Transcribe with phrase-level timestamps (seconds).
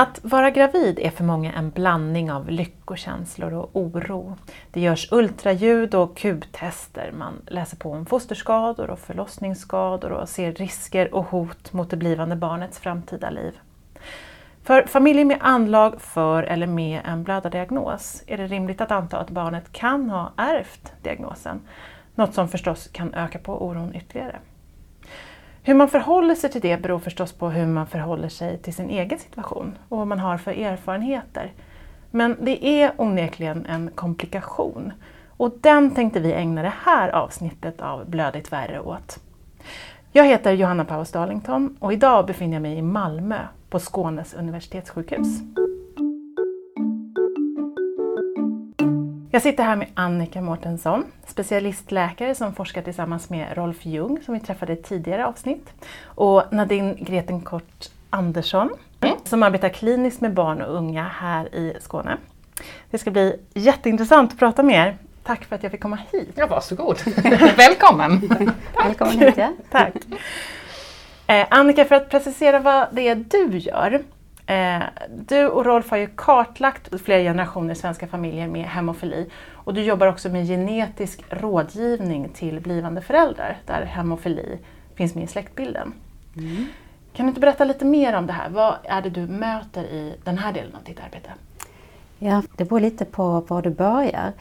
[0.00, 4.36] Att vara gravid är för många en blandning av lyckokänslor och oro.
[4.70, 11.14] Det görs ultraljud och kubtester, man läser på om fosterskador och förlossningsskador och ser risker
[11.14, 13.52] och hot mot det blivande barnets framtida liv.
[14.68, 19.30] För familjer med anlag för eller med en blödardiagnos är det rimligt att anta att
[19.30, 21.60] barnet kan ha ärvt diagnosen,
[22.14, 24.36] något som förstås kan öka på oron ytterligare.
[25.62, 28.90] Hur man förhåller sig till det beror förstås på hur man förhåller sig till sin
[28.90, 31.52] egen situation och vad man har för erfarenheter.
[32.10, 34.92] Men det är onekligen en komplikation
[35.28, 39.20] och den tänkte vi ägna det här avsnittet av Blödigt värre åt.
[40.18, 43.38] Jag heter Johanna Paus Darlington och idag befinner jag mig i Malmö
[43.70, 45.26] på Skånes universitetssjukhus.
[49.30, 54.40] Jag sitter här med Annika Mårtensson, specialistläkare som forskar tillsammans med Rolf Ljung som vi
[54.40, 55.72] träffade i ett tidigare avsnitt
[56.04, 59.16] och Nadine Gretenkort Andersson mm.
[59.24, 62.16] som arbetar kliniskt med barn och unga här i Skåne.
[62.90, 64.96] Det ska bli jätteintressant att prata med er.
[65.28, 66.28] Tack för att jag fick komma hit.
[66.34, 66.98] Ja, varsågod.
[67.56, 68.20] Välkommen.
[68.84, 69.34] Välkommen hit.
[69.36, 69.52] Ja.
[69.70, 69.94] Tack.
[71.26, 74.02] Eh, Annika, för att precisera vad det är du gör
[74.46, 79.82] Eh, du och Rolf har ju kartlagt flera generationer svenska familjer med hemofili och du
[79.82, 84.58] jobbar också med genetisk rådgivning till blivande föräldrar där hemofili
[84.94, 85.92] finns med i släktbilden.
[86.36, 86.66] Mm.
[87.12, 88.48] Kan du inte berätta lite mer om det här?
[88.48, 91.30] Vad är det du möter i den här delen av ditt arbete?
[92.18, 94.32] Ja, det beror lite på var du börjar.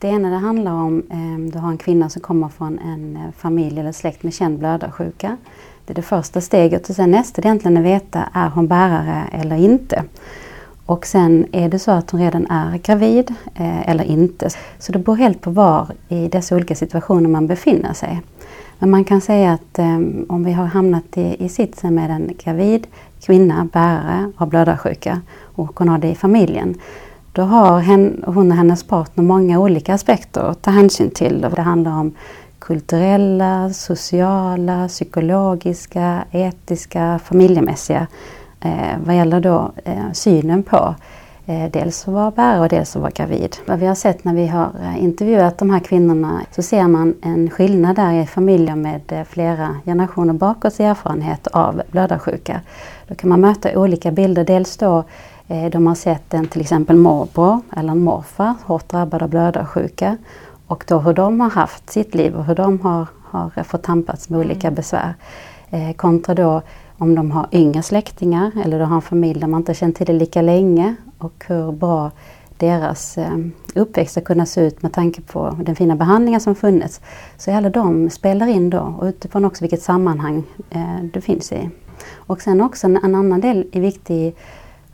[0.00, 3.32] Det ena det handlar om eh, du har en kvinna som kommer från en eh,
[3.36, 5.36] familj eller släkt med känd blödarsjuka.
[5.84, 8.66] Det är det första steget och sen nästa det är egentligen att veta, är hon
[8.66, 10.04] bärare eller inte?
[10.86, 14.48] Och sen är det så att hon redan är gravid eh, eller inte.
[14.78, 18.22] Så det beror helt på var i dessa olika situationer man befinner sig.
[18.78, 22.30] Men man kan säga att eh, om vi har hamnat i, i sitsen med en
[22.44, 22.86] gravid
[23.20, 26.74] kvinna, bärare av blödarsjuka och hon har det i familjen.
[27.32, 31.40] Då har hen, hon och hennes partner många olika aspekter att ta hänsyn till.
[31.40, 32.14] Det handlar om
[32.58, 38.06] kulturella, sociala, psykologiska, etiska, familjemässiga
[38.60, 40.94] eh, vad gäller då eh, synen på
[41.46, 43.56] eh, dels att vara bärare och dels att vara gravid.
[43.66, 47.14] Vad vi har sett när vi har eh, intervjuat de här kvinnorna så ser man
[47.22, 52.60] en skillnad där i familjer med eh, flera generationer bakåt erfarenhet av blödarsjuka.
[53.08, 54.44] Då kan man möta olika bilder.
[54.44, 55.04] Dels då
[55.72, 60.16] de har sett en till exempel morbror eller en morfar hårt drabbad av blödarsjuka
[60.66, 64.28] och då hur de har haft sitt liv och hur de har, har fått tampats
[64.28, 64.74] med olika mm.
[64.74, 65.14] besvär.
[65.70, 66.62] Eh, kontra då
[66.98, 70.06] om de har yngre släktingar eller de har en familj där man inte känt till
[70.06, 72.10] det lika länge och hur bra
[72.56, 73.38] deras eh,
[73.74, 77.00] uppväxt har kunnat se ut med tanke på den fina behandlingen som funnits.
[77.36, 81.70] Så alla de spelar in då och utifrån också vilket sammanhang eh, du finns i.
[82.14, 84.36] Och sen också en, en annan del är viktig,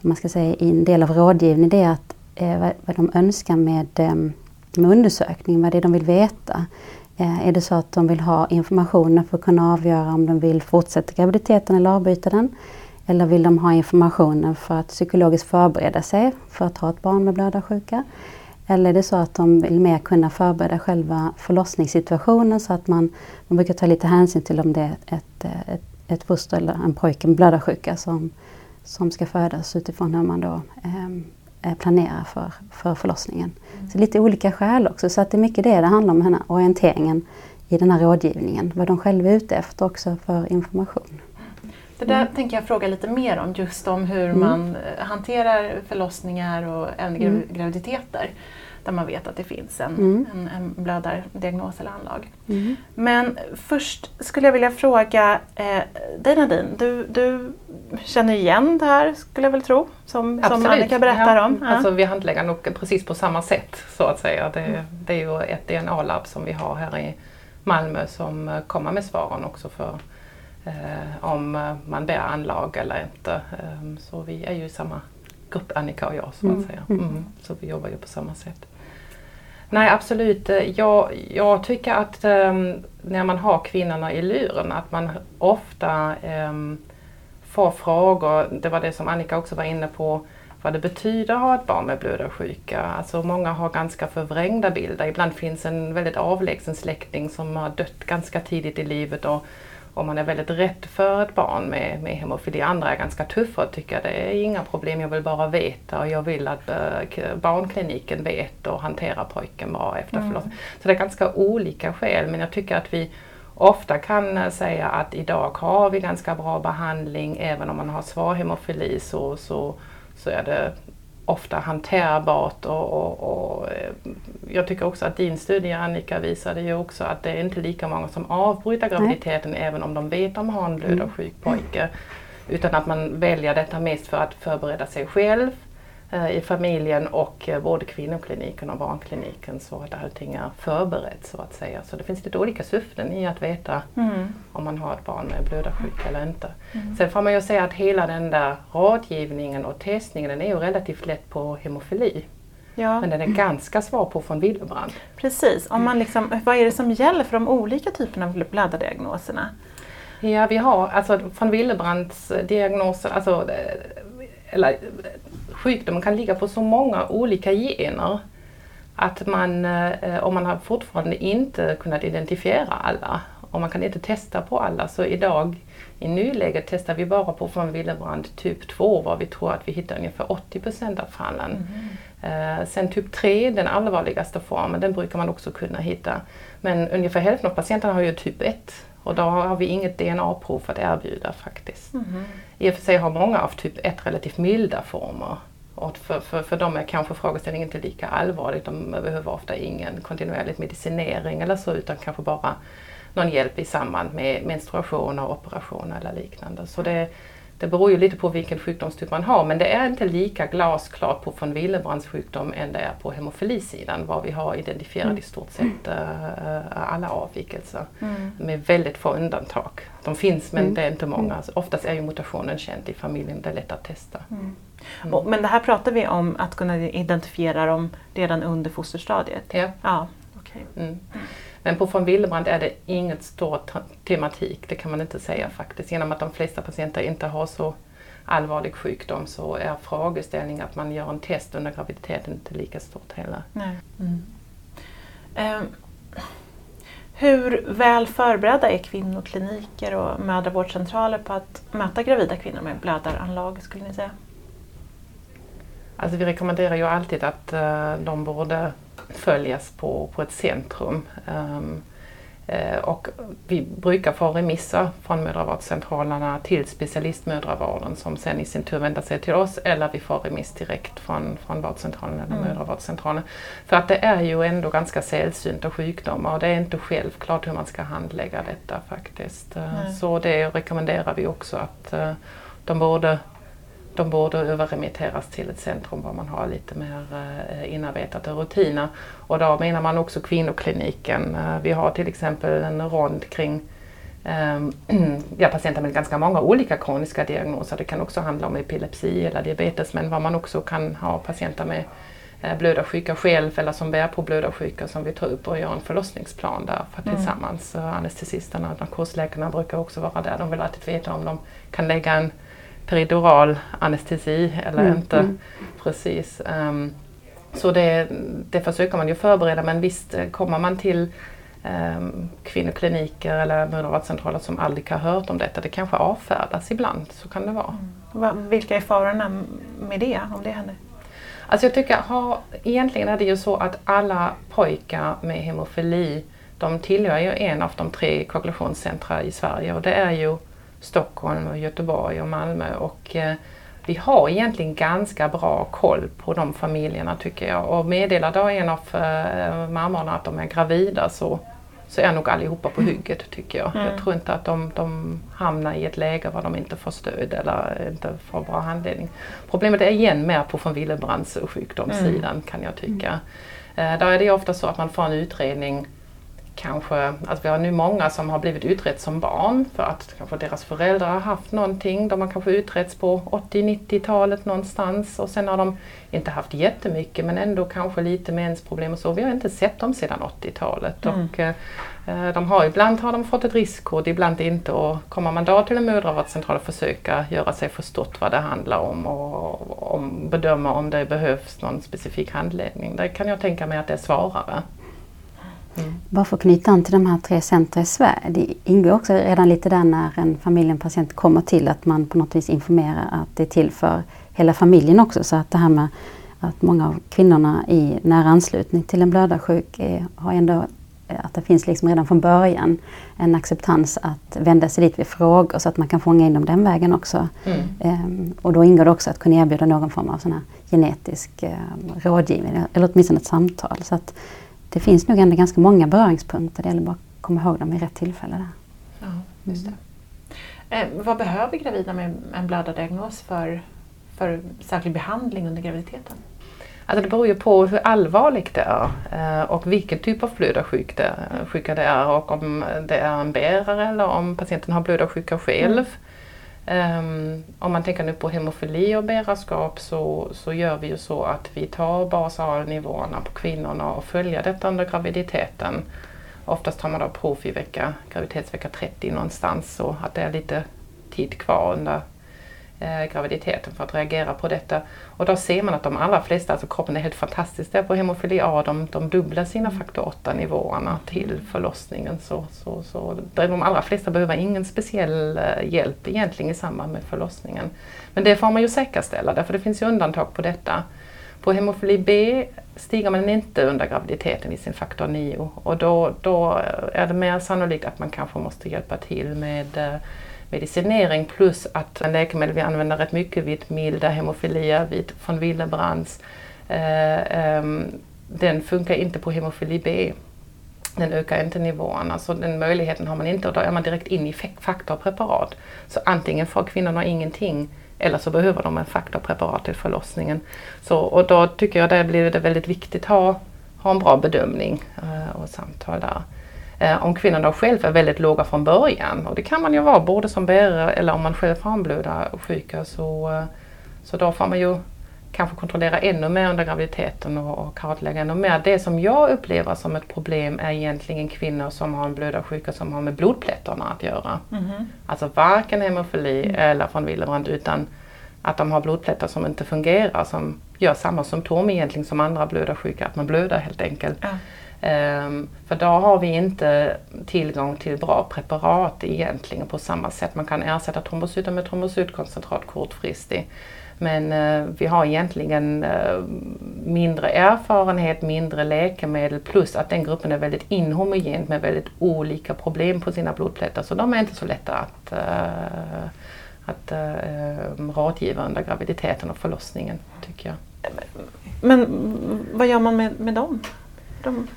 [0.06, 3.11] man ska säga, i en del av rådgivning, det är att eh, vad, vad de
[3.15, 4.15] önskar med eh,
[4.78, 6.67] med undersökningen, vad det är de vill veta.
[7.17, 10.41] Eh, är det så att de vill ha informationen för att kunna avgöra om de
[10.41, 12.49] vill fortsätta graviditeten eller avbryta den?
[13.06, 17.25] Eller vill de ha informationen för att psykologiskt förbereda sig för att ha ett barn
[17.25, 18.05] med blödarsjuka?
[18.67, 23.11] Eller är det så att de vill mer kunna förbereda själva förlossningssituationen så att man,
[23.49, 26.73] man brukar ta lite hänsyn till om det är ett, eh, ett, ett foster eller
[26.84, 28.31] en pojke med blödarsjuka som,
[28.87, 31.09] som ska födas utifrån hur man då eh,
[31.67, 33.53] Eh, planera för, för förlossningen.
[33.77, 33.91] Mm.
[33.91, 36.35] Så lite olika skäl också, så att det är mycket det det handlar om, den
[36.35, 37.23] här orienteringen
[37.69, 38.73] i den här rådgivningen.
[38.75, 41.21] Vad de själva är ute efter också för information.
[41.99, 42.35] Det där mm.
[42.35, 44.41] tänker jag fråga lite mer om, just om hur mm.
[44.41, 47.43] man eh, hanterar förlossningar och även mm.
[47.51, 48.31] graviditeter
[48.85, 50.27] där man vet att det finns en, mm.
[50.35, 52.33] en, en blödardiagnos eller anlag.
[52.49, 52.77] Mm.
[52.95, 55.83] Men först skulle jag vilja fråga eh,
[56.21, 57.53] dig Nadine, du, du
[58.05, 61.47] känner igen det här skulle jag väl tro, som, som Annika berättar ja.
[61.47, 61.59] om?
[61.63, 61.69] Ja.
[61.69, 64.51] Alltså, vi handlägger nog precis på samma sätt så att säga.
[64.55, 64.85] Det, mm.
[65.07, 67.15] det är ju ett DNA-labb som vi har här i
[67.65, 69.99] Malmö som eh, kommer med svaren också för
[70.65, 70.73] eh,
[71.21, 73.33] om eh, man bär anlag eller inte.
[73.33, 75.00] Eh, så vi är ju i samma
[75.50, 76.67] grupp Annika och jag så att mm.
[76.67, 76.82] säga.
[76.89, 77.25] Mm.
[77.43, 78.67] Så vi jobbar ju på samma sätt.
[79.71, 80.50] Nej absolut.
[80.77, 86.15] Jag, jag tycker att um, när man har kvinnorna i luren att man ofta
[87.56, 90.26] får frågor, det var det som Annika också var inne på,
[90.62, 92.81] vad det betyder att ha ett barn med blödarsjuka.
[92.82, 95.06] Alltså många har ganska förvrängda bilder.
[95.06, 99.44] Ibland finns en väldigt avlägsen släkting som har dött ganska tidigt i livet och,
[99.94, 102.61] om man är väldigt rädd för ett barn med, med hemofili.
[102.61, 106.08] Andra är ganska tuffa och tycker det är inga problem, jag vill bara veta och
[106.08, 110.29] jag vill att äh, barnkliniken vet och hanterar pojken bra efter mm.
[110.29, 110.58] förlossningen.
[110.82, 113.11] Så det är ganska olika skäl men jag tycker att vi
[113.56, 118.03] ofta kan eh, säga att idag har vi ganska bra behandling även om man har
[118.03, 119.75] svår hemofili så, så,
[120.17, 120.73] så är det
[121.25, 123.91] ofta hanterbart och, och, och, eh,
[124.49, 127.88] jag tycker också att din studie Annika visade ju också att det är inte lika
[127.88, 129.62] många som avbryter graviditeten Nej.
[129.62, 131.58] även om de vet att de har en blödarsjuk mm.
[131.58, 131.88] pojke.
[132.49, 135.50] Utan att man väljer detta mest för att förbereda sig själv
[136.12, 141.55] i familjen och eh, både kvinnokliniken och barnkliniken så att allting är förberett så att
[141.55, 141.82] säga.
[141.82, 144.29] Så det finns lite olika syften i att veta mm.
[144.53, 146.50] om man har ett barn med blödarsjuka eller inte.
[146.73, 146.97] Mm.
[146.97, 150.56] Sen får man ju säga att hela den där rådgivningen och testningen den är ju
[150.56, 152.25] relativt lätt på hemofili.
[152.75, 153.00] Ja.
[153.00, 154.93] Men den är ganska svår på von Willebrand.
[155.17, 159.49] Precis, om man liksom, vad är det som gäller för de olika typerna av blödardiagnoserna?
[160.20, 164.06] Ja, vi har alltså von Willebrands diagnoser, alltså, eh,
[164.50, 164.79] eller
[165.67, 168.19] sjukdomen kan ligga på så många olika gener
[168.97, 173.21] att man, eh, om man har fortfarande inte kunnat identifiera alla
[173.51, 175.57] och man kan inte testa på alla så idag
[175.99, 179.73] i nuläget testar vi bara på von Willebrand typ 2 var vi tror att vi
[179.73, 181.69] hittar ungefär 80 procent av fallen.
[182.23, 182.67] Mm.
[182.67, 186.21] Sen typ 3, den allvarligaste formen, den brukar man också kunna hitta.
[186.61, 188.73] Men ungefär hälften av patienterna har ju typ 1
[189.03, 191.95] och då har vi inget DNA-prov att erbjuda faktiskt.
[191.95, 192.25] Mm.
[192.59, 195.37] I och för sig har många av typ 1 relativt milda former.
[195.76, 198.62] Och för, för, för dem är kanske frågeställningen inte lika allvarlig.
[198.64, 202.55] De behöver ofta ingen kontinuerlig medicinering eller så utan kanske bara
[203.14, 206.67] någon hjälp i samband med menstruation och operation eller liknande.
[206.67, 207.08] Så det,
[207.58, 211.25] det beror ju lite på vilken sjukdomstyp man har men det är inte lika glasklart
[211.25, 215.19] på von Willebrands sjukdom än det är på hemofilisidan var vi har identifierat mm.
[215.19, 218.31] i stort sett uh, alla avvikelser mm.
[218.38, 219.81] med väldigt få undantag.
[220.05, 220.75] De finns men mm.
[220.75, 221.34] det är inte många.
[221.34, 224.19] Alltså, oftast är ju mutationen känd i familjen, det är lätt att testa.
[225.03, 225.15] Mm.
[225.15, 225.31] Mm.
[225.31, 229.44] Men det här pratar vi om att kunna identifiera dem redan under fosterstadiet?
[229.50, 229.71] Ja.
[229.83, 230.09] ja
[230.41, 230.62] okay.
[230.77, 230.99] Mm.
[231.62, 233.61] Men på von Willebrand är det inget stor
[234.05, 235.93] tematik, det kan man inte säga faktiskt.
[235.93, 237.75] Genom att de flesta patienter inte har så
[238.25, 243.12] allvarlig sjukdom så är frågeställningen att man gör en test under graviditeten inte lika stort
[243.12, 243.43] heller.
[243.99, 244.23] Mm.
[245.37, 245.69] Um,
[247.15, 253.85] hur väl förberedda är kvinnokliniker och mödravårdscentraler på att möta gravida kvinnor med blödaranlag skulle
[253.89, 254.11] ni säga?
[255.96, 258.72] Alltså vi rekommenderar ju alltid att uh, de borde
[259.08, 261.02] följas på, på ett centrum.
[261.26, 261.82] Um,
[262.48, 263.08] uh, och
[263.48, 269.20] vi brukar få remisser från mödravårdscentralerna till specialistmödravården som sen i sin tur vänder sig
[269.20, 272.48] till oss eller vi får remiss direkt från, från vårdcentralen eller mm.
[272.48, 273.22] mödravårdscentralen.
[273.66, 277.52] För att det är ju ändå ganska sällsynta sjukdomar och det är inte självklart hur
[277.52, 279.56] man ska handlägga detta faktiskt.
[279.56, 279.93] Mm.
[279.93, 281.94] Så det rekommenderar vi också att
[282.64, 283.19] de borde
[283.96, 288.88] de borde överremitteras till ett centrum där man har lite mer eh, inarbetade rutiner.
[289.26, 291.34] Och då menar man också kvinnokliniken.
[291.34, 293.60] Eh, vi har till exempel en rond kring
[294.25, 294.72] ehm,
[295.38, 297.76] ja, patienter med ganska många olika kroniska diagnoser.
[297.76, 301.64] Det kan också handla om epilepsi eller diabetes men vad man också kan ha patienter
[301.64, 301.84] med
[302.43, 305.81] eh, blödarsjuka själv eller som bär på blödarsjuka som vi tar upp och gör en
[305.81, 307.16] förlossningsplan där för mm.
[307.16, 307.76] tillsammans.
[307.76, 310.38] Anestesisterna och narkosläkarna brukar också vara där.
[310.38, 311.38] De vill alltid veta om de
[311.70, 312.31] kan lägga en
[312.87, 314.97] peridural anestesi eller mm.
[314.97, 315.19] inte.
[315.19, 315.38] Mm.
[315.83, 316.43] Precis.
[316.61, 316.94] Um,
[317.53, 318.06] så det,
[318.50, 321.12] det försöker man ju förbereda men visst kommer man till
[321.65, 325.60] um, kvinnokliniker eller mödravårdscentraler som aldrig har hört om detta.
[325.60, 327.77] Det kanske avfärdas ibland, så kan det vara.
[328.15, 328.49] Mm.
[328.49, 329.43] Vilka är farorna
[329.89, 330.75] med det, om det händer?
[331.46, 336.25] Alltså jag tycker, ha, egentligen är det ju så att alla pojkar med hemofili
[336.58, 340.37] de tillhör ju en av de tre koagulationscentra i Sverige och det är ju
[340.81, 342.75] Stockholm, och Göteborg och Malmö.
[342.75, 343.35] Och, eh,
[343.87, 347.69] vi har egentligen ganska bra koll på de familjerna tycker jag.
[347.69, 351.39] Och meddelar då en av eh, mammorna att de är gravida så,
[351.89, 353.77] så är nog allihopa på hygget tycker jag.
[353.77, 353.87] Mm.
[353.87, 357.35] Jag tror inte att de, de hamnar i ett läge var de inte får stöd
[357.35, 359.09] eller inte får bra handledning.
[359.51, 362.43] Problemet är igen mer på von Willebrands sjukdomssidan mm.
[362.43, 363.21] kan jag tycka.
[363.77, 363.95] Mm.
[363.95, 365.87] Eh, där är det ofta så att man får en utredning
[366.56, 370.36] kanske, alltså vi har nu många som har blivit utrett som barn för att kanske
[370.36, 372.08] deras föräldrar har haft någonting.
[372.08, 373.20] De har kanske utretts på
[373.51, 375.77] 80-90-talet någonstans och sen har de
[376.10, 379.13] inte haft jättemycket men ändå kanske lite mensproblem och så.
[379.13, 381.06] Vi har inte sett dem sedan 80-talet.
[381.06, 381.29] Mm.
[381.29, 381.55] Och, eh,
[382.34, 384.72] de har, ibland har de fått ett riskkod, ibland inte.
[384.72, 388.79] Och kommer man då till en mödravårdscentral och försöka göra sig förstått vad det handlar
[388.79, 392.96] om och, och bedöma om det behövs någon specifik handledning.
[392.96, 394.63] Där kan jag tänka mig att det är svårare.
[395.79, 395.95] Mm.
[396.11, 398.31] bara för att knyta an till de här tre centra i Sverige.
[398.31, 402.06] Det ingår också redan lite där när en familj, en patient kommer till att man
[402.06, 404.03] på något vis informerar att det är till för
[404.33, 405.25] hela familjen också.
[405.25, 405.89] Så att det här med
[406.41, 410.65] att många av kvinnorna i nära anslutning till en blödarsjuk är, har ändå
[411.09, 412.79] att det finns liksom redan från början
[413.17, 416.45] en acceptans att vända sig dit vid frågor så att man kan fånga in dem
[416.45, 417.29] den vägen också.
[417.45, 417.61] Mm.
[417.81, 420.41] Ehm, och då ingår det också att kunna erbjuda någon form av sån här
[420.71, 421.51] genetisk eh,
[421.97, 423.79] rådgivning eller åtminstone ett samtal.
[423.83, 424.15] Så att
[424.77, 426.63] det finns nog ändå ganska många beröringspunkter.
[426.63, 428.37] Det gäller bara att komma ihåg dem i rätt tillfälle.
[428.37, 428.47] Där.
[429.01, 429.06] Ja,
[429.45, 429.73] just det.
[430.77, 433.63] Eh, vad behöver gravida med en blödardiagnos för,
[434.17, 436.17] för särskild behandling under graviditeten?
[436.87, 441.75] Alltså det beror ju på hur allvarligt det är eh, och vilken typ av blödarsjuka
[441.75, 445.85] det är och om det är en bärare eller om patienten har blödarsjuka själv.
[446.70, 451.23] Um, om man tänker nu på hemofili och bärarskap så, så gör vi ju så
[451.23, 455.82] att vi tar basal-nivåerna på kvinnorna och följer detta under graviditeten.
[456.44, 460.65] Oftast tar man då prov i vecka, graviditetsvecka 30 någonstans så att det är lite
[461.11, 462.01] tid kvar under
[462.81, 464.83] eh, graviditeten för att reagera på detta.
[465.05, 467.95] Och då ser man att de allra flesta, alltså kroppen är helt fantastisk där på
[467.95, 472.19] hemofili A, de, de dubblar sina faktor 8 nivåerna till förlossningen.
[472.19, 477.03] Så, så, så de allra flesta behöver ingen speciell eh, hjälp egentligen i samband med
[477.03, 477.71] förlossningen.
[478.15, 480.83] Men det får man ju säkerställa därför det finns ju undantag på detta.
[481.41, 482.45] På hemofili B
[482.77, 486.61] stiger man inte under graviditeten i sin faktor 9 och då, då
[486.93, 489.95] är det mer sannolikt att man kanske måste hjälpa till med eh,
[490.50, 496.20] medicinering plus att läkemedel vi använder rätt mycket vid milda hemofilier, vid von Willebrands,
[496.69, 497.65] eh, eh,
[498.29, 500.12] den funkar inte på hemofili B.
[500.96, 504.06] Den ökar inte nivåerna så den möjligheten har man inte och då är man direkt
[504.06, 505.55] in i faktorpreparat.
[505.88, 510.41] Så antingen får kvinnorna ingenting eller så behöver de en faktorpreparat till förlossningen.
[510.82, 513.40] Så, och då tycker jag det blir det väldigt viktigt att ha,
[513.79, 516.22] ha en bra bedömning eh, och samtal där.
[516.79, 519.81] Eh, om kvinnan då själv är väldigt låga från början och det kan man ju
[519.81, 523.45] vara både som bärare eller om man själv har en blödarsjuka så, eh,
[524.05, 524.77] så då får man ju
[525.33, 528.61] kanske kontrollera ännu mer under graviditeten och, och kartlägga ännu mer.
[528.64, 532.92] Det som jag upplever som ett problem är egentligen kvinnor som har en blödarsjuka som
[532.92, 534.40] har med blodplättarna att göra.
[534.53, 534.71] Mm.
[535.07, 536.55] Alltså varken hemofili mm.
[536.55, 537.87] eller von Willebrand utan
[538.42, 543.07] att de har blodplättar som inte fungerar som gör samma symptom egentligen som andra blödarsjuka,
[543.07, 544.18] att man blöder helt enkelt.
[544.21, 544.29] Ja.
[544.83, 550.35] Um, för då har vi inte tillgång till bra preparat egentligen på samma sätt.
[550.35, 553.51] Man kan ersätta trombocyter med trombocytkoncentrat kortfristigt.
[553.99, 556.25] Men uh, vi har egentligen uh,
[556.85, 563.01] mindre erfarenhet, mindre läkemedel plus att den gruppen är väldigt inhomogen med väldigt olika problem
[563.01, 563.83] på sina blodplättar.
[563.83, 566.07] Så de är inte så lätta att, uh,
[566.64, 570.57] att uh, rådgiva under graviditeten och förlossningen tycker jag.
[571.62, 571.87] Men
[572.53, 573.61] vad gör man med, med dem?
[574.23, 574.49] De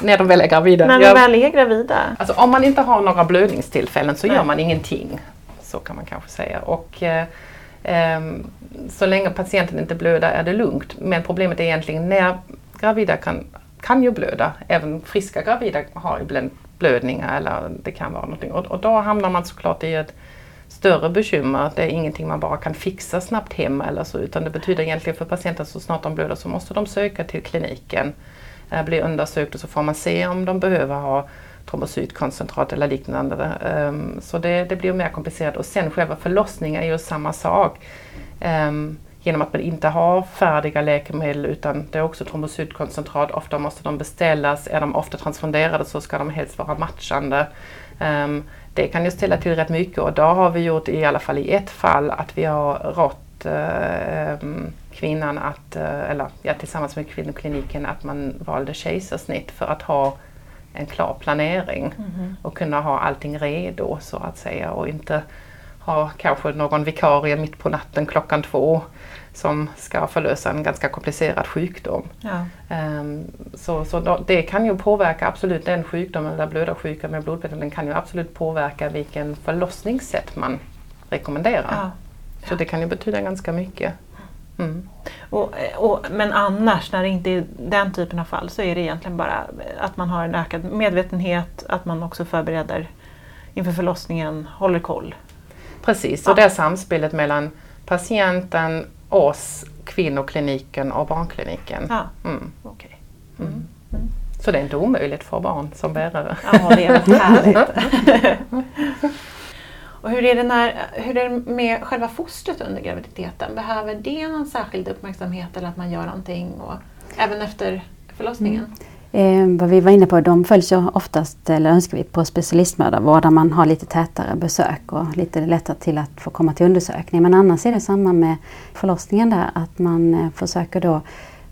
[0.00, 0.86] när de väl är gravida.
[0.86, 2.16] När de jag, väl är gravida?
[2.18, 4.36] Alltså, om man inte har några blödningstillfällen så Nej.
[4.36, 5.20] gör man ingenting.
[5.62, 6.60] Så kan man kanske säga.
[6.60, 7.24] Och, eh,
[7.82, 8.20] eh,
[8.90, 11.00] så länge patienten inte blöder är det lugnt.
[11.00, 12.38] Men problemet är egentligen när
[12.80, 13.46] gravida kan,
[13.80, 14.52] kan ju blöda.
[14.68, 18.52] Även friska gravida har ibland blödningar eller det kan vara någonting.
[18.52, 20.14] Och, och då hamnar man såklart i ett
[20.68, 21.70] större bekymmer.
[21.74, 25.16] Det är ingenting man bara kan fixa snabbt hemma eller så utan det betyder egentligen
[25.16, 28.12] för patienten så snart de blöder så måste de söka till kliniken
[28.70, 31.28] Eh, blir undersökt och så får man se om de behöver ha
[31.66, 33.50] trombocytkoncentrat eller liknande.
[33.88, 37.78] Um, så det, det, blir mer komplicerat och sen själva förlossningen är ju samma sak.
[38.68, 43.30] Um, genom att man inte har färdiga läkemedel utan det är också trombocytkoncentrat.
[43.30, 44.68] Ofta måste de beställas.
[44.70, 47.46] Är de ofta transfunderade så ska de helst vara matchande.
[48.00, 48.44] Um,
[48.74, 51.38] det kan ju ställa till rätt mycket och då har vi gjort i alla fall
[51.38, 57.08] i ett fall att vi har rått uh, kvinnan att, eh, eller ja, tillsammans med
[57.08, 60.16] kvinnokliniken att man valde kejsarsnitt för att ha
[60.72, 62.36] en klar planering mm.
[62.42, 65.22] och kunna ha allting redo så att säga och inte
[65.80, 68.82] ha kanske någon vikarie mitt på natten klockan två
[69.32, 72.08] som ska förlösa en ganska komplicerad sjukdom.
[72.20, 72.46] Ja.
[72.76, 73.24] Um,
[73.54, 77.86] så så det kan ju påverka absolut den sjukdomen, eller blödarsjuka med blodplättar, den kan
[77.86, 80.58] ju absolut påverka vilken förlossningssätt man
[81.10, 81.70] rekommenderar.
[81.70, 81.90] Ja.
[82.48, 83.92] Så det kan ju betyda ganska mycket.
[84.58, 84.88] Mm.
[85.30, 88.80] Och, och, men annars, när det inte är den typen av fall, så är det
[88.80, 89.44] egentligen bara
[89.78, 92.90] att man har en ökad medvetenhet, att man också förbereder
[93.54, 95.14] inför förlossningen, håller koll.
[95.84, 96.34] Precis, och ja.
[96.34, 97.50] det är samspelet mellan
[97.86, 101.86] patienten, oss, kvinnokliniken och barnkliniken.
[101.88, 102.02] Ja.
[102.24, 102.52] Mm.
[102.62, 102.90] Okay.
[103.38, 103.52] Mm.
[103.52, 104.08] mm.
[104.40, 106.36] Så det är inte omöjligt för barn som bärare.
[106.52, 107.68] Ja, det är väldigt härligt.
[110.04, 113.54] Och hur är, det när, hur är det med själva fostret under graviditeten?
[113.54, 116.74] Behöver det någon särskild uppmärksamhet eller att man gör någonting och,
[117.16, 117.84] även efter
[118.16, 118.66] förlossningen?
[119.12, 119.52] Mm.
[119.52, 123.22] Eh, vad vi var inne på, de följs ju oftast, eller önskar vi, på specialistmödravård
[123.22, 127.22] där man har lite tätare besök och lite lättare till att få komma till undersökning.
[127.22, 128.36] Men annars är det samma med
[128.74, 131.00] förlossningen där, att man eh, försöker då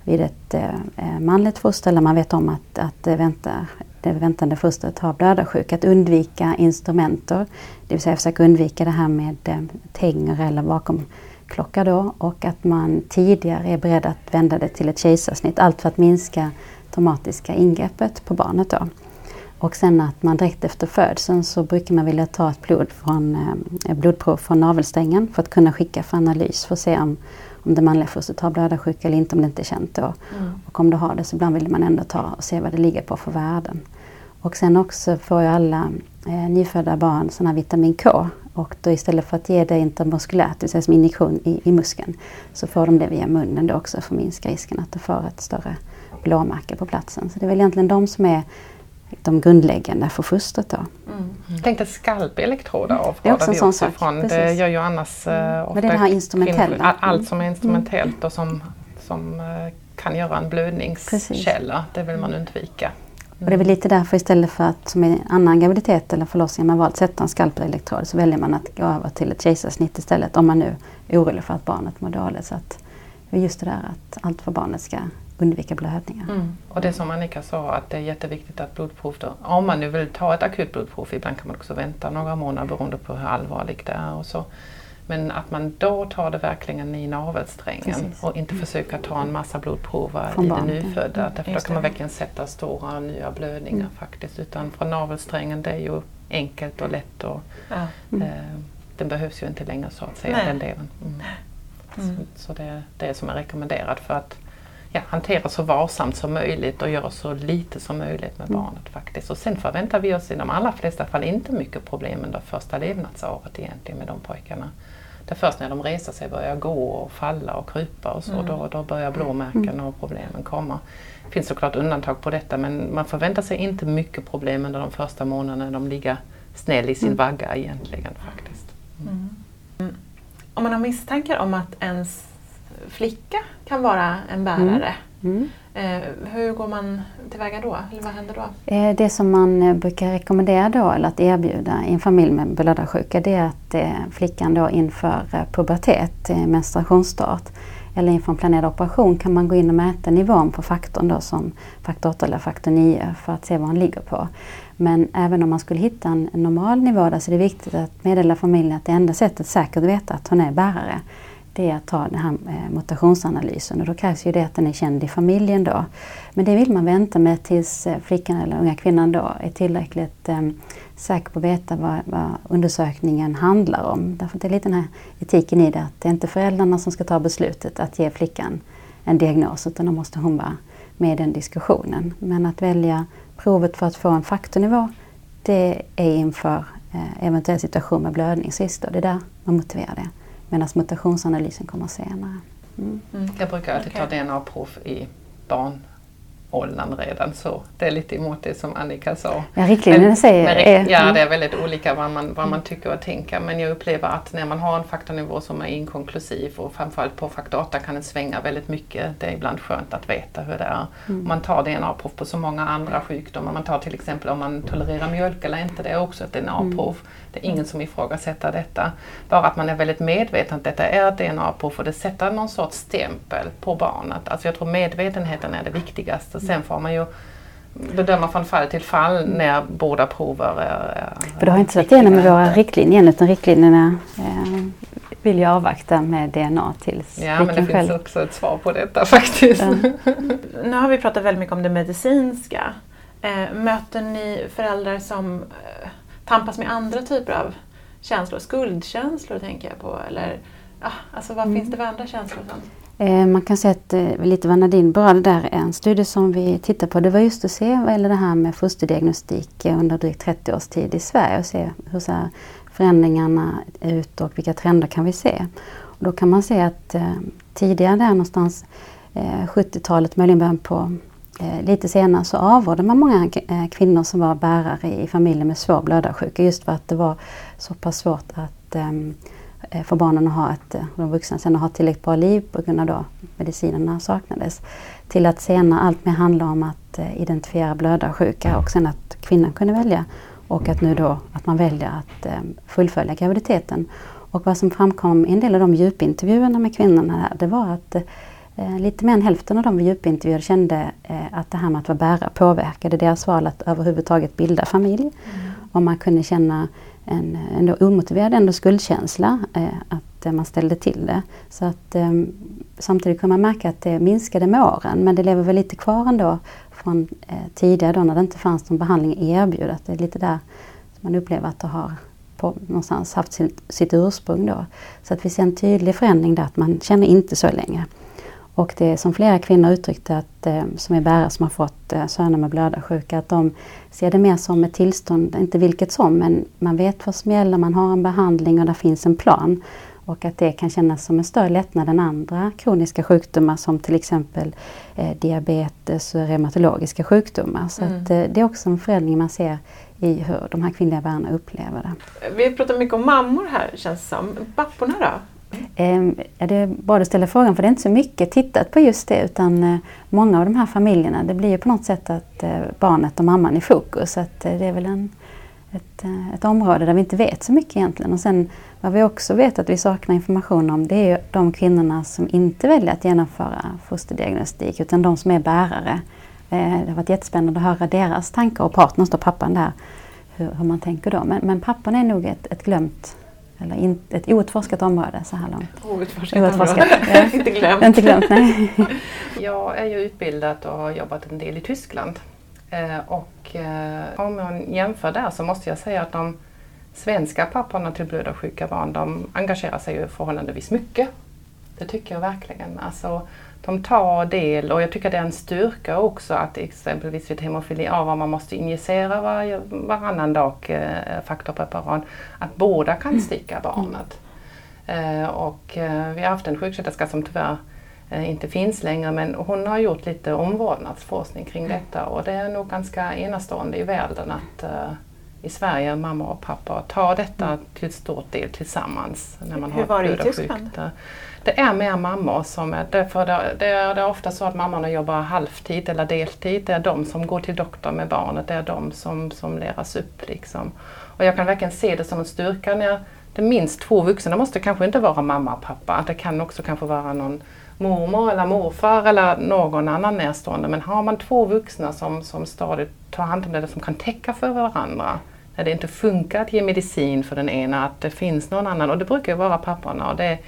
[0.05, 0.65] vid ett eh,
[0.97, 3.67] eh manligt foster, eller man vet om att, att det, väntar,
[4.03, 7.47] det väntande fostret har blödarsjuka, att undvika instrumenter.
[7.87, 9.59] Det vill säga försöka undvika det här med eh,
[9.93, 14.99] tänger eller vakuumklocka då och att man tidigare är beredd att vända det till ett
[14.99, 15.59] kejsarsnitt.
[15.59, 16.51] Allt för att minska
[16.91, 18.71] traumatiska ingreppet på barnet.
[18.71, 18.89] Då.
[19.63, 23.37] Och sen att man direkt efter födseln så brukar man vilja ta ett blod från,
[23.89, 27.17] eh, blodprov från navelsträngen för att kunna skicka för analys för att se om,
[27.65, 30.15] om det manliga fostret har blödarsjuka eller inte om det inte är känt då.
[30.39, 30.53] Mm.
[30.67, 32.79] Och om det har det så ibland vill man ändå ta och se vad det
[32.79, 33.81] ligger på för värden.
[34.41, 35.91] Och sen också får ju alla
[36.27, 38.29] eh, nyfödda barn sån här vitamin K.
[38.55, 41.73] Och då istället för att ge det intramuskulärt, det vill säga som injektion i, i
[41.73, 42.17] muskeln,
[42.53, 45.25] så får de det via munnen då också för att minska risken att de får
[45.29, 45.77] ett större
[46.23, 47.31] blåmärke på platsen.
[47.31, 48.43] Så det är väl egentligen de som är
[49.23, 50.69] de grundläggande för fostret.
[50.69, 50.77] Då.
[50.77, 51.35] Mm.
[51.47, 54.21] Jag tänkte skalpelektroder avråder vi också ifrån.
[54.21, 55.65] Det gör ju annars mm.
[55.65, 56.97] ofta Men det här instrumentella.
[57.01, 58.27] allt som är instrumentellt mm.
[58.27, 58.63] och som,
[59.07, 59.47] som uh,
[59.97, 62.91] kan göra en blödningskälla, det vill man undvika.
[63.45, 66.67] Och det är väl lite därför istället för att som i annan graviditet eller förlossning
[66.67, 69.99] man valt att sätta en skalpelektrod så väljer man att gå över till ett kejsarsnitt
[69.99, 70.77] istället om man nu
[71.09, 72.45] är orolig för att barnet mår dåligt.
[72.45, 72.79] Så att
[73.31, 74.99] just det där att allt för barnet ska
[75.39, 76.25] undvika blödningar.
[76.25, 76.57] Mm.
[76.69, 79.89] Och det som Annika sa att det är jätteviktigt att blodprov, då, om man nu
[79.89, 83.27] vill ta ett akut blodprov, ibland kan man också vänta några månader beroende på hur
[83.27, 84.45] allvarligt det är och så.
[85.07, 88.23] Men att man då tar det verkligen i navelsträngen Precis.
[88.23, 88.67] och inte mm.
[88.67, 91.21] försöka ta en massa blodprover i det nyfödda.
[91.21, 91.33] Mm.
[91.37, 93.91] Därför då kan man verkligen sätta stora nya blödningar mm.
[93.99, 94.39] faktiskt.
[94.39, 97.87] Utan från navelsträngen det är ju enkelt och lätt och ja.
[98.13, 98.23] mm.
[98.23, 98.59] eh,
[98.97, 100.47] den behövs ju inte längre så att säga, Nej.
[100.47, 100.89] den delen.
[101.05, 101.23] Mm.
[101.97, 104.37] Så, så det är det som är rekommenderat för att
[104.93, 108.63] ja, hantera så varsamt som möjligt och göra så lite som möjligt med mm.
[108.63, 109.31] barnet faktiskt.
[109.31, 112.79] Och sen förväntar vi oss i de allra flesta fall inte mycket problem under första
[112.79, 114.71] levnadsåret egentligen med de pojkarna.
[115.27, 118.33] Det är först när de reser sig, börjar gå och falla och krypa och så,
[118.33, 118.47] mm.
[118.47, 119.85] då, då börjar blåmärken mm.
[119.87, 120.79] och problemen komma.
[121.25, 124.91] Det finns såklart undantag på detta men man förväntar sig inte mycket problem under de
[124.91, 126.17] första månaderna när de ligger
[126.55, 127.17] snäll i sin mm.
[127.17, 128.75] vagga egentligen faktiskt.
[129.01, 129.31] Mm.
[129.79, 129.97] mm.
[130.55, 132.32] Om man har misstankar om att ens
[132.89, 134.95] flicka kan vara en bärare.
[135.23, 135.49] Mm.
[135.75, 136.03] Mm.
[136.33, 137.77] hur går man tillväga då?
[137.93, 138.75] Eller vad händer då?
[138.75, 142.49] Eh, det som man eh, brukar rekommendera då, eller att erbjuda i en familj med
[142.49, 143.75] blödarsjuka, det är att
[144.11, 147.53] flickan då inför pubertet, menstruationsstart,
[147.95, 151.21] eller inför en planerad operation kan man gå in och mäta nivån på faktorn då
[151.21, 154.29] som faktor 8 eller faktor 9 för att se vad hon ligger på.
[154.77, 158.05] Men även om man skulle hitta en normal nivå där så är det viktigt att
[158.05, 161.01] meddela familjen att det enda sättet säkert att veta att hon är bärare
[161.53, 164.67] det är att ta den här eh, mutationsanalysen och då krävs ju det att den
[164.67, 165.85] är känd i familjen då.
[166.35, 170.29] Men det vill man vänta med tills eh, flickan eller unga kvinnan då är tillräckligt
[170.29, 170.41] eh,
[170.97, 174.17] säker på att veta vad, vad, undersökningen handlar om.
[174.17, 174.89] Därför att det är lite den här
[175.21, 178.61] etiken i det att det är inte föräldrarna som ska ta beslutet att ge flickan
[179.05, 180.57] en diagnos utan då måste hon vara
[180.97, 182.15] med i den diskussionen.
[182.19, 184.89] Men att välja provet för att få en faktornivå
[185.43, 189.95] det är inför eh, eventuell situation med blödning sist och det är där man motiverar
[189.95, 190.09] det.
[190.53, 192.37] Medan mutationsanalysen kommer senare.
[192.79, 193.01] Mm.
[193.15, 193.29] Mm.
[193.39, 194.09] Jag brukar alltid okay.
[194.09, 195.07] ta DNA-prov i
[195.49, 195.81] barn
[196.53, 197.63] åldern redan så.
[197.79, 199.45] Det är lite emot det som Annika sa.
[199.55, 203.01] Ja, riktlinjerna säger är, Ja, det är väldigt olika vad man, vad man tycker och
[203.01, 203.41] tänker.
[203.41, 207.29] Men jag upplever att när man har en faktornivå som är inkonklusiv och framförallt på
[207.29, 209.21] faktor 8 kan den svänga väldigt mycket.
[209.21, 210.87] Det är ibland skönt att veta hur det är.
[211.09, 211.29] Mm.
[211.29, 213.53] Man tar DNA-prov på så många andra sjukdomar.
[213.53, 215.83] Man tar till exempel om man tolererar mjölk eller inte.
[215.83, 216.97] Det är också ett DNA-prov.
[217.01, 217.07] Mm.
[217.33, 218.93] Det är ingen som ifrågasätter detta.
[219.29, 222.49] Bara att man är väldigt medveten att detta är ett DNA-prov och det sätter någon
[222.49, 224.29] sorts stämpel på barnet.
[224.29, 226.41] Alltså jag tror medvetenheten är det viktigaste.
[226.47, 227.07] Sen får man ju
[227.75, 232.15] bedöma från fall till fall när båda prover är För det har inte slagit igenom
[232.15, 234.65] med våra riktlinjer utan riktlinjerna eh,
[235.23, 239.05] vill jag avvakta med DNA tills Ja men det finns också ett svar på detta
[239.07, 239.63] faktiskt.
[239.63, 239.75] Ja.
[240.65, 242.75] nu har vi pratat väldigt mycket om det medicinska.
[243.23, 245.89] Eh, möter ni föräldrar som eh,
[246.25, 247.55] tampas med andra typer av
[248.01, 248.39] känslor?
[248.39, 250.39] Skuldkänslor tänker jag på eller
[250.81, 251.61] ah, alltså vad mm.
[251.61, 252.43] finns det för andra känslor?
[252.49, 252.61] Som?
[252.99, 256.59] Eh, man kan säga att eh, lite vad Nadine berörde där, en studie som vi
[256.59, 259.99] tittar på det var just att se vad gäller det här med fosterdiagnostik eh, under
[259.99, 262.29] drygt 30 års tid i Sverige och se hur ser
[262.73, 265.47] förändringarna ut och vilka trender kan vi se.
[265.75, 267.13] Och då kan man se att eh,
[267.55, 268.65] tidigare där någonstans
[269.15, 270.93] 70-talet, möjligen början på
[271.63, 273.31] lite senare så avrådde man många
[273.71, 277.17] kvinnor som var bärare i familjer med svår blödarsjuka just för att det var
[277.59, 279.15] så pass svårt att ehm,
[279.85, 282.63] för barnen att ha ett, eh, de vuxna sen att ha tillräckligt bra liv på
[282.63, 283.05] grund av då
[283.37, 284.61] medicinerna saknades.
[285.09, 289.53] till att senare allt mer handla om att eh, identifiera blödarsjuka och sen att kvinnan
[289.53, 290.05] kunde välja
[290.49, 292.33] och att nu då att man väljer att eh,
[292.67, 293.89] fullfölja graviditeten.
[294.33, 297.69] Och vad som framkom i en del av de djupintervjuerna med kvinnorna här, det var
[297.69, 297.95] att
[298.57, 301.79] eh, lite mer än hälften av de vi djupintervjuade kände eh, att det här med
[301.79, 305.03] att vara bärare påverkade deras val att överhuvudtaget bilda familj.
[305.03, 305.13] Mm.
[305.73, 306.69] Och man kunde känna
[307.05, 311.23] en ändå omotiverad ändå skuldkänsla eh, att eh, man ställde till det.
[311.51, 312.11] Så att, eh,
[312.79, 316.09] samtidigt kunde man märka att det minskade med åren men det lever väl lite kvar
[316.09, 316.39] ändå
[316.71, 319.77] från eh, tidigare då när det inte fanns någon behandling erbjuden.
[319.87, 320.39] Det är lite där
[321.01, 321.93] man upplever att det har
[322.37, 324.67] på, någonstans haft sitt, sitt ursprung då.
[325.03, 327.87] Så att vi ser en tydlig förändring där att man känner inte så länge.
[328.55, 331.93] Och det är som flera kvinnor uttryckte att, eh, som är bärare som har fått
[331.93, 333.55] eh, söner med blödarsjuka, att de
[333.91, 337.59] ser det mer som ett tillstånd, inte vilket som, men man vet vad som gäller,
[337.59, 339.63] man har en behandling och där finns en plan.
[340.05, 343.95] Och att det kan kännas som en större lättnad än andra kroniska sjukdomar som till
[343.95, 344.55] exempel
[344.95, 347.69] eh, diabetes och reumatologiska sjukdomar.
[347.69, 348.03] Så mm.
[348.03, 349.59] att, eh, det är också en förändring man ser
[350.01, 352.31] i hur de här kvinnliga bärarna upplever det.
[352.37, 354.37] Vi pratar mycket om mammor här känns det som.
[354.55, 355.32] Papporna då?
[355.77, 358.31] Ehm, ja, det är bra att du ställer frågan för det är inte så mycket
[358.31, 359.77] tittat på just det utan eh,
[360.11, 363.25] många av de här familjerna det blir ju på något sätt att eh, barnet och
[363.25, 364.13] mamman är i fokus.
[364.13, 365.11] Så att, eh, det är väl en,
[365.73, 368.13] ett, ett område där vi inte vet så mycket egentligen.
[368.13, 368.49] Och sen
[368.81, 372.29] vad vi också vet att vi saknar information om det är ju de kvinnorna som
[372.33, 376.01] inte väljer att genomföra fosterdiagnostik utan de som är bärare.
[376.49, 379.73] Det har varit jättespännande att höra deras tankar och partners, då pappan där,
[380.37, 381.25] hur, hur man tänker då.
[381.25, 383.17] Men, men pappan är nog ett, ett glömt
[383.63, 385.85] eller in, ett outforskat område så här långt.
[385.85, 387.25] Outforskat, outforskat ja.
[387.33, 387.83] inte glömt.
[387.83, 388.73] inte glömt nej.
[389.41, 392.21] Jag är ju utbildad och har jobbat en del i Tyskland.
[392.71, 396.37] Eh, och eh, om man jämför där så måste jag säga att de
[396.95, 401.09] svenska papporna till blödarsjuka barn de engagerar sig ju förhållandevis mycket.
[401.79, 402.79] Det tycker jag verkligen.
[402.79, 403.29] Alltså,
[403.65, 407.87] de tar del och jag tycker det är en styrka också att exempelvis vid hemofili
[407.87, 412.03] A var man måste injicera var, varannan dag eh, faktorpreparat,
[412.39, 414.21] att båda kan sticka barnet.
[414.87, 417.57] Eh, och eh, vi har haft en sjuksköterska som tyvärr
[418.11, 422.49] eh, inte finns längre men hon har gjort lite omvårdnadsforskning kring detta och det är
[422.49, 424.93] nog ganska enastående i världen att eh,
[425.43, 427.61] i Sverige, mamma och pappa, tar detta mm.
[427.75, 429.39] till stor del tillsammans.
[429.41, 430.71] När man Hur har var det i Tyskland?
[431.45, 434.55] Det är mer mammor som är, därför det, det, är, det är ofta så att
[434.55, 436.65] mammorna jobbar halvtid eller deltid.
[436.65, 439.97] Det är de som går till doktorn med barnet, det är de som, som läras
[439.97, 440.29] upp.
[440.29, 440.73] Liksom.
[441.17, 443.01] Och jag kan verkligen se det som en styrka när
[443.35, 446.41] det är minst två vuxna, det måste kanske inte vara mamma och pappa, det kan
[446.41, 447.43] också kanske vara någon
[447.79, 450.69] mormor eller morfar eller någon annan närstående.
[450.69, 454.33] Men har man två vuxna som, som stadigt tar hand om det, som kan täcka
[454.33, 455.19] för varandra,
[455.57, 458.91] när det inte funkar att ge medicin för den ena, att det finns någon annan.
[458.91, 460.11] Och det brukar ju vara papporna.
[460.11, 460.39] Och det,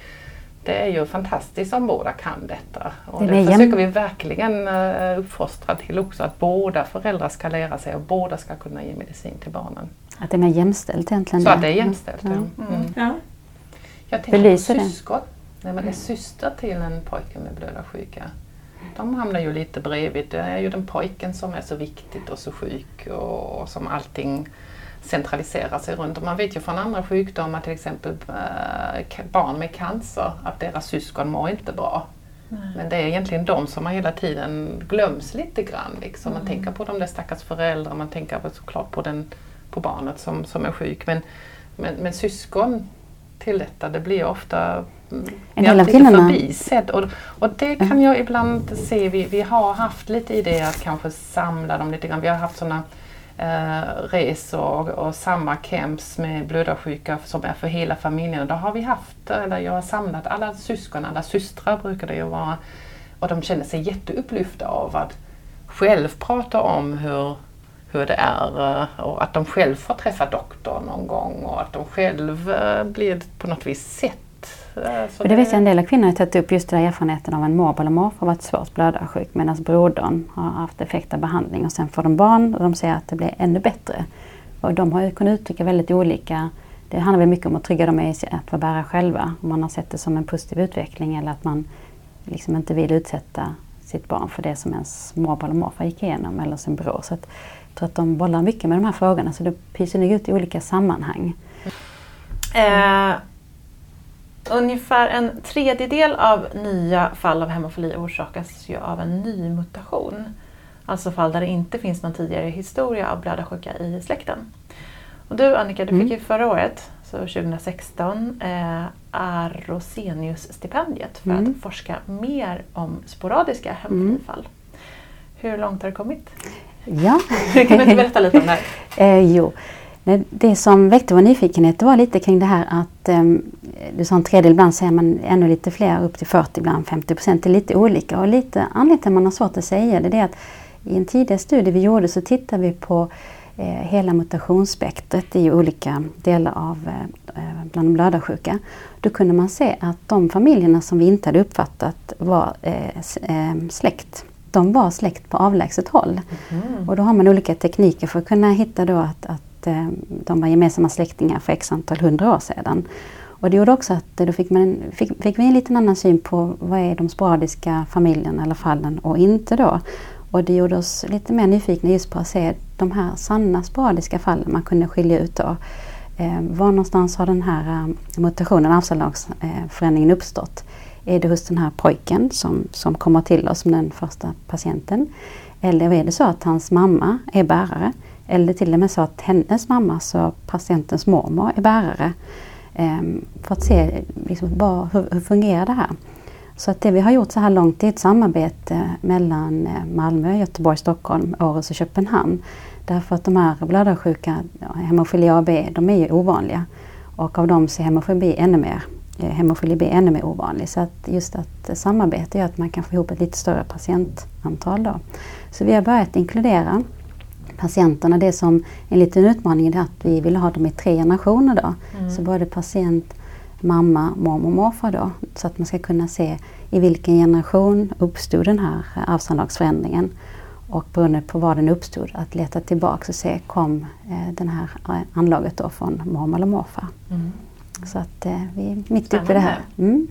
[0.65, 2.91] det är ju fantastiskt om båda kan detta.
[3.05, 7.77] Och det, det försöker vi verkligen uh, uppfostra till också, att båda föräldrar ska lära
[7.77, 9.89] sig och båda ska kunna ge medicin till barnen.
[10.17, 11.43] Att det är mer jämställt egentligen?
[11.43, 12.29] Så att det är jämställt, ja.
[12.29, 12.51] Mm.
[12.57, 12.93] Mm.
[12.95, 13.15] ja.
[14.09, 15.19] Jag tänker på syskon.
[15.61, 18.23] När man är syster till en pojke med blödarsjuka.
[18.95, 20.25] De hamnar ju lite bredvid.
[20.29, 24.47] Det är ju den pojken som är så viktigt och så sjuk och som allting
[25.05, 26.17] centralisera sig runt.
[26.17, 30.87] Och man vet ju från andra sjukdomar, till exempel äh, barn med cancer, att deras
[30.87, 32.07] syskon mår inte bra.
[32.49, 32.61] Nej.
[32.75, 35.97] Men det är egentligen de som hela tiden glöms lite grann.
[36.01, 36.31] Liksom.
[36.31, 36.53] Man mm.
[36.53, 39.31] tänker på de där stackars föräldrar, man tänker såklart på, den,
[39.69, 41.07] på barnet som, som är sjuk.
[41.07, 41.21] Men,
[41.75, 42.89] men, men syskon
[43.39, 44.85] till detta, det blir ofta
[45.55, 46.17] en del av kvinnorna.
[46.17, 46.89] förbisedd.
[46.89, 47.03] Och,
[47.39, 51.77] och det kan jag ibland se, vi, vi har haft lite idé att kanske samla
[51.77, 52.21] dem lite grann.
[52.21, 52.83] Vi har haft sådana
[53.37, 58.47] eh, resor och samma camps med blödarsjuka som är för hela familjen.
[58.47, 62.23] Då har vi haft, eller jag har samlat alla syskon, alla systrar brukar det ju
[62.23, 62.57] vara.
[63.19, 65.17] Och de känner sig jätteupplyfta av att
[65.67, 67.35] själv prata om hur,
[67.91, 71.73] hur det är eh, och att de själv får träffa doktorn någon gång och att
[71.73, 74.24] de själv eh, blir på något vis sett
[74.73, 77.33] för det, det vet jag en del av kvinnor har tagit upp just den erfarenheten
[77.33, 81.65] av en morbror eller morfar varit svårt blödarsjuk medan brodern har haft effekt av behandling
[81.65, 84.05] och sen får de barn och de ser att det blir ännu bättre.
[84.61, 86.49] Och de har ju kunnat uttrycka väldigt olika
[86.89, 89.33] det handlar väl mycket om att trygga dem i att vara bärare själva.
[89.41, 91.65] Om man har sett det som en positiv utveckling eller att man
[92.23, 96.39] liksom inte vill utsätta sitt barn för det som ens morbror eller morfar gick igenom
[96.39, 97.01] eller sin bror.
[97.03, 97.27] Så att,
[97.67, 100.29] jag tror att de bollar mycket med de här frågorna så det pyser nog ut
[100.29, 101.33] i olika sammanhang.
[102.55, 103.13] Eh,
[104.51, 110.25] Ungefär en tredjedel av nya fall av hemofili orsakas ju av en ny mutation.
[110.85, 114.37] Alltså fall där det inte finns någon tidigare historia av blödarsjuka i släkten.
[115.27, 116.07] Och du Annika, du fick mm.
[116.07, 121.51] ju förra året, så 2016, eh, Arrhenius-stipendiet för mm.
[121.51, 124.39] att forska mer om sporadiska hemofilifall.
[124.39, 124.51] Mm.
[125.35, 126.29] Hur långt har det kommit?
[126.85, 127.19] Ja.
[127.53, 128.61] kan du inte berätta lite om det här?
[128.97, 129.53] eh, jo.
[130.29, 133.41] Det som väckte vår nyfikenhet var lite kring det här att um,
[133.97, 137.15] du sa en tredjedel, ibland säger man ännu lite fler, upp till 40, ibland 50
[137.15, 137.43] procent.
[137.43, 140.09] Det är lite olika och lite anledningen till att man har svårt att säga det,
[140.09, 140.35] det är att
[140.83, 143.07] i en tidigare studie vi gjorde så tittade vi på
[143.57, 146.89] eh, hela mutationsspektret i olika delar av
[147.35, 147.41] eh,
[147.71, 148.59] bland de blödarsjuka.
[148.99, 153.55] Då kunde man se att de familjerna som vi inte hade uppfattat var eh, eh
[153.69, 156.21] släkt de var släkt på avlägset håll.
[156.49, 156.89] Mm.
[156.89, 160.41] Och då har man olika tekniker för att kunna hitta då att, att Eh, de
[160.41, 162.87] var gemensamma släktingar för x antal hundra år sedan.
[163.39, 165.95] Och det gjorde också att eh, då fick, man, fick, fick vi en liten annan
[165.95, 169.79] syn på vad är de sporadiska familjerna eller fallen och inte då.
[170.31, 174.19] Och det gjorde oss lite mer nyfikna just på att se de här sanna sporadiska
[174.19, 175.55] fallen man kunde skilja ut då.
[176.17, 180.63] Eh, var någonstans har den här eh, mutationen, arvsanlagsförändringen uppstått?
[181.05, 185.07] Är det hos den här pojken som, som kommer till oss som den första patienten?
[185.61, 187.93] Eller är det så att hans mamma är bärare?
[188.27, 192.13] Eller till och med så att hennes mamma, så patientens mormor, är bärare?
[192.73, 195.89] Ehm, för att se liksom, bara, hur, hur fungerar det här?
[196.57, 200.37] Så att det vi har gjort så här långt är ett samarbete mellan eh, Malmö,
[200.37, 202.41] Göteborg, Stockholm, Århus och Köpenhamn.
[202.85, 204.35] Därför att de här blödarsjuka,
[204.75, 206.65] hemofili A och B, de är ju ovanliga.
[207.15, 208.83] Och av dem så är hemofili B ännu mer
[209.19, 210.69] eh, hemofili B ännu mer ovanlig.
[210.69, 214.83] Så att just att samarbete gör att man kan få ihop ett lite större patientantal.
[214.83, 214.99] Då.
[215.51, 216.83] Så vi har börjat inkludera
[217.57, 218.17] patienterna.
[218.17, 221.55] Det som en liten utmaning är att vi vill ha dem i tre generationer.
[221.55, 221.73] Då.
[221.97, 222.11] Mm.
[222.11, 223.13] Så både patient,
[223.61, 224.91] mamma, mormor och morfar.
[224.91, 226.37] Då, så att man ska kunna se
[226.69, 230.09] i vilken generation uppstod den här arvsanlagsförändringen.
[230.69, 234.69] Och beroende på var den uppstod, att leta tillbaka och se kom eh, det här
[235.13, 236.87] anlaget då från mormor eller morfar.
[237.09, 237.31] Mm.
[237.85, 239.59] Så att eh, vi är mitt uppe i det här.
[239.77, 240.07] Mm.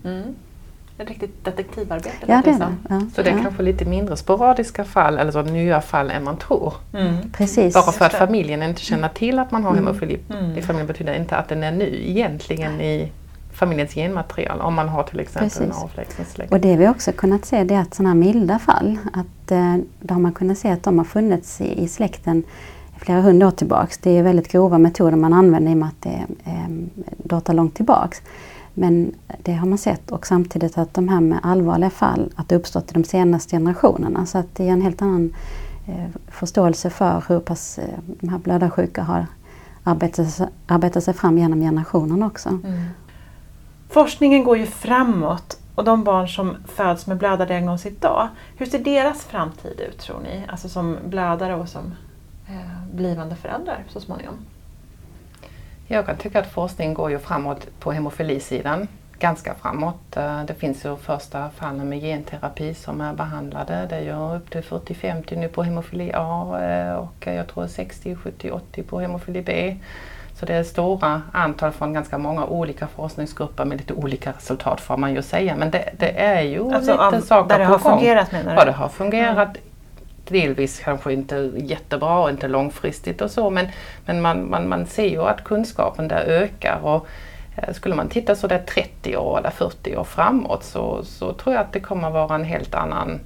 [0.99, 2.17] Ett riktigt detektivarbete.
[2.27, 2.75] Ja, det är det.
[2.89, 3.43] Ja, så det är ja.
[3.43, 6.75] kanske lite mindre sporadiska fall, eller så nya fall än man tror.
[6.93, 7.17] Mm.
[7.33, 7.75] Precis.
[7.75, 9.85] Bara för att familjen inte känner till att man har mm.
[9.85, 10.59] hemofili mm.
[10.59, 13.13] i familjen betyder inte att den är ny egentligen i
[13.53, 15.77] familjens genmaterial om man har till exempel Precis.
[15.77, 16.53] en avlägsen släkt.
[16.53, 19.77] Och det vi också kunnat se det är att sådana här milda fall, att eh,
[20.01, 22.43] då har man kunnat se att de har funnits i, i släkten
[22.99, 23.99] flera hundra år tillbaks.
[23.99, 26.69] Det är väldigt grova metoder man använder i och med att det är eh,
[27.17, 28.23] data långt tillbaks.
[28.75, 32.57] Men det har man sett och samtidigt att de här med allvarliga fall att det
[32.57, 34.27] uppstått i de senaste generationerna.
[34.27, 35.35] Så att det är en helt annan
[35.87, 39.27] eh, förståelse för hur pass eh, de här blödarsjuka har
[39.85, 42.49] arbetat, arbetat sig fram genom generationerna också.
[42.49, 42.85] Mm.
[43.89, 49.25] Forskningen går ju framåt och de barn som föds med blödardiagnos idag, hur ser deras
[49.25, 50.45] framtid ut tror ni?
[50.49, 51.95] Alltså som blödare och som
[52.49, 54.35] eh, blivande föräldrar så småningom?
[55.87, 60.17] Jag kan tycka att forskningen går ju framåt på hemofilisidan, ganska framåt.
[60.17, 63.87] Eh, det finns ju första fallen med genterapi som är behandlade.
[63.91, 68.17] Det är ju upp till 40-50 nu på hemofili A eh, och jag tror 60,
[68.17, 69.77] 70, 80 på hemofili B.
[70.35, 74.97] Så det är stora antal från ganska många olika forskningsgrupper med lite olika resultat får
[74.97, 75.57] man ju säga.
[75.57, 78.59] Men det, det är ju alltså lite av, saker där det har fungerat menar du?
[78.59, 79.57] Ja, det har fungerat.
[80.29, 83.67] Delvis kanske inte jättebra och inte långfristigt och så men,
[84.07, 86.81] men man, man, man ser ju att kunskapen där ökar.
[86.83, 87.07] Och,
[87.57, 91.55] eh, Skulle man titta så där 30 år eller 40 år framåt så, så tror
[91.55, 93.21] jag att det kommer vara en helt annan